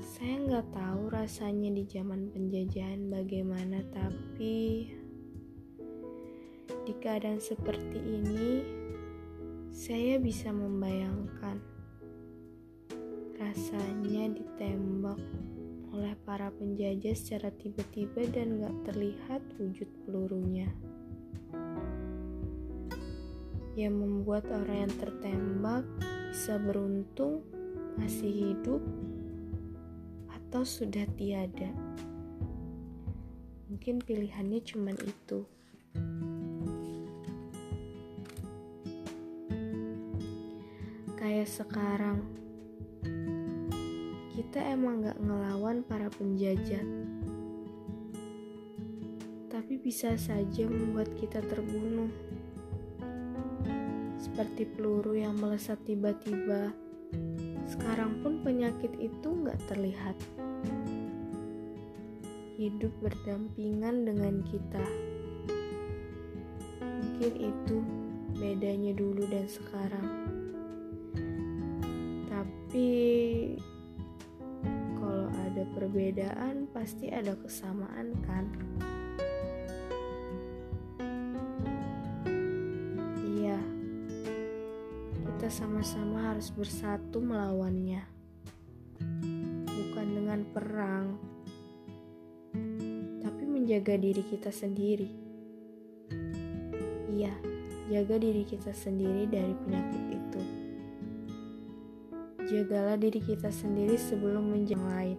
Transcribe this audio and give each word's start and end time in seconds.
Saya 0.00 0.34
nggak 0.48 0.72
tahu 0.72 1.12
rasanya 1.12 1.77
di 1.77 1.84
zaman 1.84 2.33
penjajahan 2.33 3.12
bagaimana, 3.12 3.84
tapi 3.92 4.88
di 6.88 6.92
keadaan 6.97 7.36
seperti 7.36 8.00
ini, 8.00 8.64
saya 9.77 10.16
bisa 10.16 10.56
membayangkan 10.56 11.60
rasanya 13.36 14.33
ditembak 14.41 15.20
oleh 15.92 16.15
para 16.27 16.51
penjajah 16.55 17.15
secara 17.15 17.53
tiba-tiba 17.55 18.27
dan 18.33 18.62
gak 18.62 18.77
terlihat 18.91 19.42
wujud 19.61 19.87
pelurunya. 20.06 20.70
Yang 23.77 23.95
membuat 23.95 24.48
orang 24.48 24.89
yang 24.89 24.95
tertembak 24.97 25.84
bisa 26.33 26.56
beruntung 26.56 27.45
masih 28.01 28.33
hidup 28.33 28.83
atau 30.33 30.62
sudah 30.65 31.05
tiada. 31.15 31.70
Mungkin 33.69 34.00
pilihannya 34.00 34.65
cuma 34.65 34.95
itu. 34.97 35.45
kayak 41.27 41.50
sekarang 41.50 42.22
kita 44.47 44.62
emang 44.62 45.03
gak 45.03 45.19
ngelawan 45.19 45.83
para 45.83 46.07
penjajah. 46.07 46.87
Tapi 49.51 49.75
bisa 49.75 50.15
saja 50.15 50.71
membuat 50.71 51.11
kita 51.19 51.43
terbunuh. 51.43 52.07
Seperti 54.23 54.71
peluru 54.71 55.19
yang 55.19 55.34
melesat 55.43 55.83
tiba-tiba. 55.83 56.71
Sekarang 57.67 58.23
pun 58.23 58.47
penyakit 58.47 58.95
itu 59.03 59.34
gak 59.43 59.59
terlihat. 59.67 60.15
Hidup 62.55 62.95
berdampingan 63.03 64.07
dengan 64.07 64.47
kita. 64.47 64.87
Mungkin 66.87 67.33
itu 67.34 67.77
bedanya 68.39 68.95
dulu 68.95 69.27
dan 69.27 69.51
sekarang. 69.51 70.07
Tapi 72.31 73.25
perbedaan 75.75 76.71
pasti 76.71 77.09
ada 77.09 77.34
kesamaan 77.34 78.15
kan? 78.22 78.44
Iya. 83.25 83.59
Kita 85.16 85.49
sama-sama 85.50 86.34
harus 86.34 86.53
bersatu 86.54 87.19
melawannya. 87.19 88.04
Bukan 89.66 90.06
dengan 90.12 90.41
perang 90.53 91.06
tapi 93.25 93.43
menjaga 93.48 93.98
diri 93.98 94.22
kita 94.22 94.54
sendiri. 94.54 95.10
Iya 97.10 97.34
jaga 97.87 98.19
diri 98.19 98.43
kita 98.43 98.75
sendiri 98.75 99.31
dari 99.31 99.54
penyakit 99.62 100.04
itu. 100.10 100.43
Jagalah 102.47 102.98
diri 102.98 103.22
kita 103.22 103.50
sendiri 103.50 103.94
sebelum 103.98 104.54
menjaga 104.54 104.83
lain. 104.83 105.19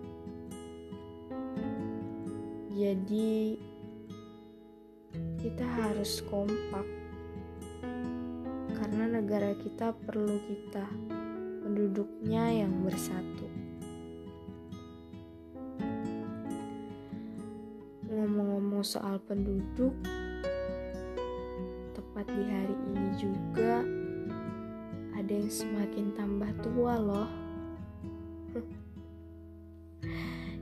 Jadi, 2.78 3.58
kita 5.42 5.66
harus 5.66 6.22
kompak 6.30 6.86
karena 8.78 9.18
negara 9.18 9.58
kita 9.58 9.98
perlu 10.06 10.38
kita, 10.46 10.86
penduduknya 11.66 12.62
yang 12.62 12.86
bersatu. 12.86 13.50
Ngomong-ngomong 18.14 18.86
soal 18.86 19.26
penduduk, 19.26 19.98
tepat 21.98 22.30
di 22.30 22.44
hari 22.46 22.78
ini 22.94 23.09
juga 23.18 23.82
ada 25.18 25.34
yang 25.34 25.50
semakin 25.50 26.14
tambah 26.14 26.54
tua 26.62 26.94
loh. 27.02 27.30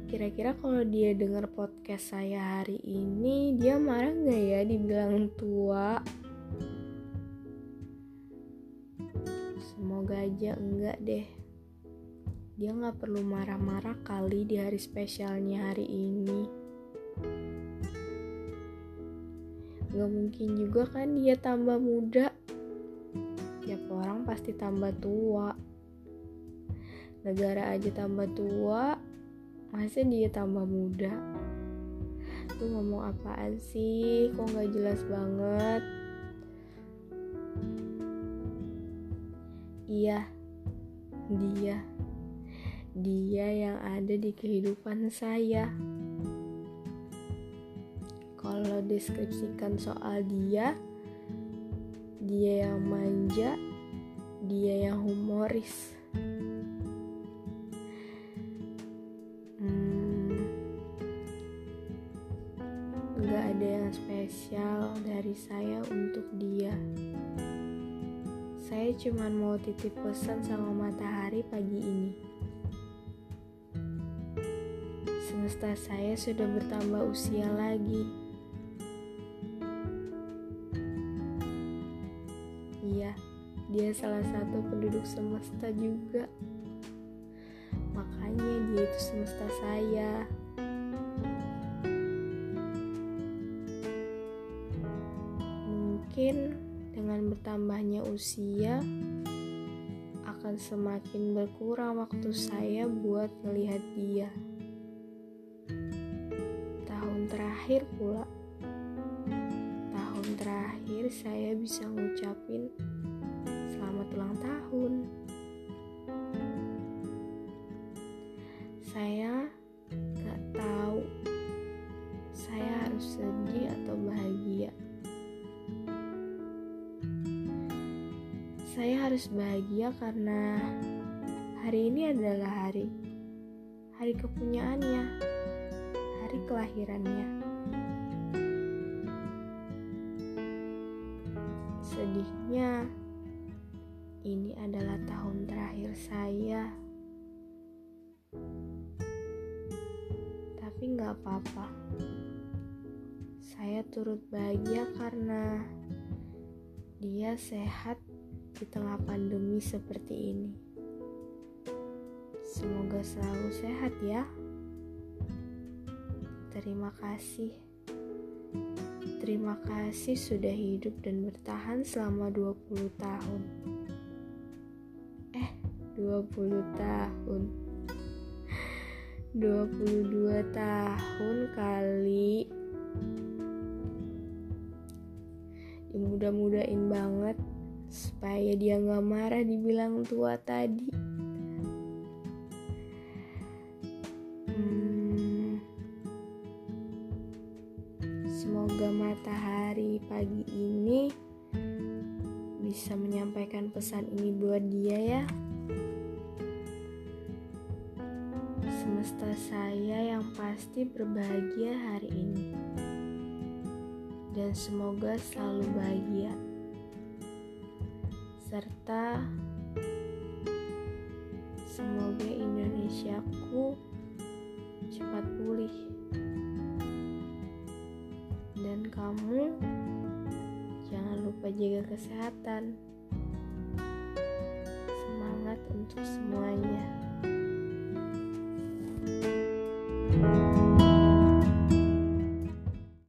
Kira-kira 0.05 0.53
kalau 0.61 0.85
dia 0.85 1.17
dengar 1.17 1.49
podcast 1.49 2.13
saya 2.13 2.61
hari 2.61 2.77
ini, 2.85 3.57
dia 3.57 3.81
marah 3.81 4.13
nggak 4.13 4.43
ya 4.53 4.61
dibilang 4.61 5.33
tua? 5.33 5.97
Semoga 9.73 10.21
aja 10.21 10.53
enggak 10.61 11.01
deh. 11.01 11.25
Dia 12.53 12.69
nggak 12.77 13.01
perlu 13.01 13.25
marah-marah 13.25 13.97
kali 14.05 14.45
di 14.45 14.61
hari 14.61 14.77
spesialnya 14.77 15.73
hari 15.73 15.89
ini. 15.89 16.41
Gak 19.89 20.11
mungkin 20.11 20.53
juga 20.53 20.85
kan 20.85 21.17
dia 21.17 21.33
tambah 21.33 21.81
muda 21.81 22.29
tiap 23.65 23.81
orang 23.89 24.21
pasti 24.21 24.53
tambah 24.53 24.93
tua. 25.01 25.49
Negara 27.25 27.73
aja 27.73 27.89
tambah 27.89 28.29
tua, 28.37 28.93
masa 29.75 30.07
dia 30.07 30.31
tambah 30.31 30.63
muda? 30.63 31.11
Lu 32.55 32.71
ngomong 32.71 33.11
apaan 33.11 33.59
sih? 33.59 34.31
Kok 34.31 34.55
gak 34.55 34.71
jelas 34.71 35.03
banget? 35.03 35.83
Iya, 39.91 40.23
dia. 41.27 41.83
Dia 42.95 43.47
yang 43.51 43.77
ada 43.83 44.15
di 44.15 44.31
kehidupan 44.31 45.11
saya. 45.11 45.67
Kalau 48.39 48.79
deskripsikan 48.79 49.75
soal 49.75 50.23
dia, 50.23 50.79
dia 52.23 52.71
yang 52.71 52.79
manja, 52.79 53.59
dia 54.47 54.87
yang 54.87 55.03
humoris. 55.03 55.94
spesial 64.45 64.93
dari 65.01 65.33
saya 65.33 65.81
untuk 65.89 66.29
dia. 66.37 66.69
Saya 68.61 68.93
cuma 68.93 69.25
mau 69.25 69.57
titip 69.57 69.89
pesan 70.05 70.45
sama 70.45 70.69
matahari 70.69 71.41
pagi 71.49 71.81
ini. 71.81 72.13
Semesta 75.25 75.73
saya 75.73 76.13
sudah 76.13 76.45
bertambah 76.45 77.09
usia 77.09 77.49
lagi. 77.57 78.05
Iya, 82.85 83.17
dia 83.73 83.89
salah 83.97 84.21
satu 84.29 84.61
penduduk 84.69 85.09
semesta 85.09 85.73
juga. 85.73 86.29
Makanya 87.97 88.77
dia 88.77 88.85
itu 88.85 88.99
semesta 89.01 89.49
saya. 89.57 90.29
Dengan 96.95 97.35
bertambahnya 97.35 98.07
usia 98.07 98.79
akan 100.23 100.55
semakin 100.55 101.35
berkurang 101.35 101.99
waktu 101.99 102.31
saya 102.31 102.87
buat 102.87 103.27
melihat 103.43 103.83
dia. 103.99 104.31
Tahun 106.87 107.21
terakhir 107.27 107.83
pula. 107.99 108.23
Tahun 109.91 110.27
terakhir 110.39 111.03
saya 111.11 111.51
bisa 111.59 111.83
ngucapin 111.91 112.71
selamat 113.75 114.07
ulang 114.15 114.35
tahun. 114.39 114.93
Saya 118.95 119.34
Saya 128.75 129.07
harus 129.07 129.31
bahagia 129.31 129.87
karena 129.95 130.59
hari 131.63 131.87
ini 131.87 132.11
adalah 132.11 132.67
hari 132.67 132.91
hari 133.95 134.11
kepunyaannya, 134.19 135.03
hari 136.19 136.39
kelahirannya. 136.43 137.27
Sedihnya, 141.79 142.83
ini 144.27 144.51
adalah 144.59 144.99
tahun 145.07 145.47
terakhir 145.47 145.95
saya. 145.95 146.67
Tapi 150.59 150.83
nggak 150.83 151.15
apa-apa. 151.23 151.71
Saya 153.39 153.87
turut 153.87 154.19
bahagia 154.27 154.83
karena 154.99 155.63
dia 156.99 157.39
sehat 157.39 158.03
di 158.55 158.63
tengah 158.71 158.95
pandemi 159.03 159.59
seperti 159.59 160.15
ini. 160.31 160.51
Semoga 162.39 163.03
selalu 163.03 163.51
sehat 163.51 163.91
ya. 163.99 164.23
Terima 166.55 166.95
kasih. 167.03 167.51
Terima 169.19 169.59
kasih 169.67 170.15
sudah 170.15 170.55
hidup 170.55 170.95
dan 171.03 171.27
bertahan 171.27 171.83
selama 171.83 172.31
20 172.31 172.95
tahun. 172.95 173.41
Eh, 175.35 175.51
20 175.99 176.63
tahun. 176.79 177.43
22 179.35 180.31
tahun 180.55 181.37
kali. 181.59 182.47
Dimudah-mudahin 185.91 186.87
banget 186.87 187.35
supaya 187.95 188.51
dia 188.59 188.75
nggak 188.75 189.05
marah 189.07 189.39
dibilang 189.39 190.03
tua 190.03 190.35
tadi. 190.35 190.91
Hmm, 194.51 195.63
semoga 198.27 198.91
matahari 198.91 200.03
pagi 200.11 200.43
ini 200.51 201.07
bisa 202.59 202.99
menyampaikan 202.99 203.71
pesan 203.71 204.11
ini 204.11 204.35
buat 204.35 204.63
dia 204.67 204.99
ya. 204.99 205.23
Semesta 208.83 209.31
saya 209.39 210.19
yang 210.19 210.35
pasti 210.35 210.83
berbahagia 210.83 211.79
hari 211.79 212.11
ini. 212.11 212.51
Dan 214.35 214.51
semoga 214.51 215.15
selalu 215.15 215.63
bahagia 215.79 216.35
serta 218.45 219.25
semoga 221.65 222.29
Indonesiaku 222.29 223.73
cepat 224.93 225.25
pulih. 225.41 225.75
Dan 228.53 228.85
kamu 228.93 229.49
jangan 230.85 231.17
lupa 231.25 231.49
jaga 231.49 231.89
kesehatan. 231.89 232.77
Semangat 234.93 235.57
untuk 235.73 236.05
semuanya 236.05 236.85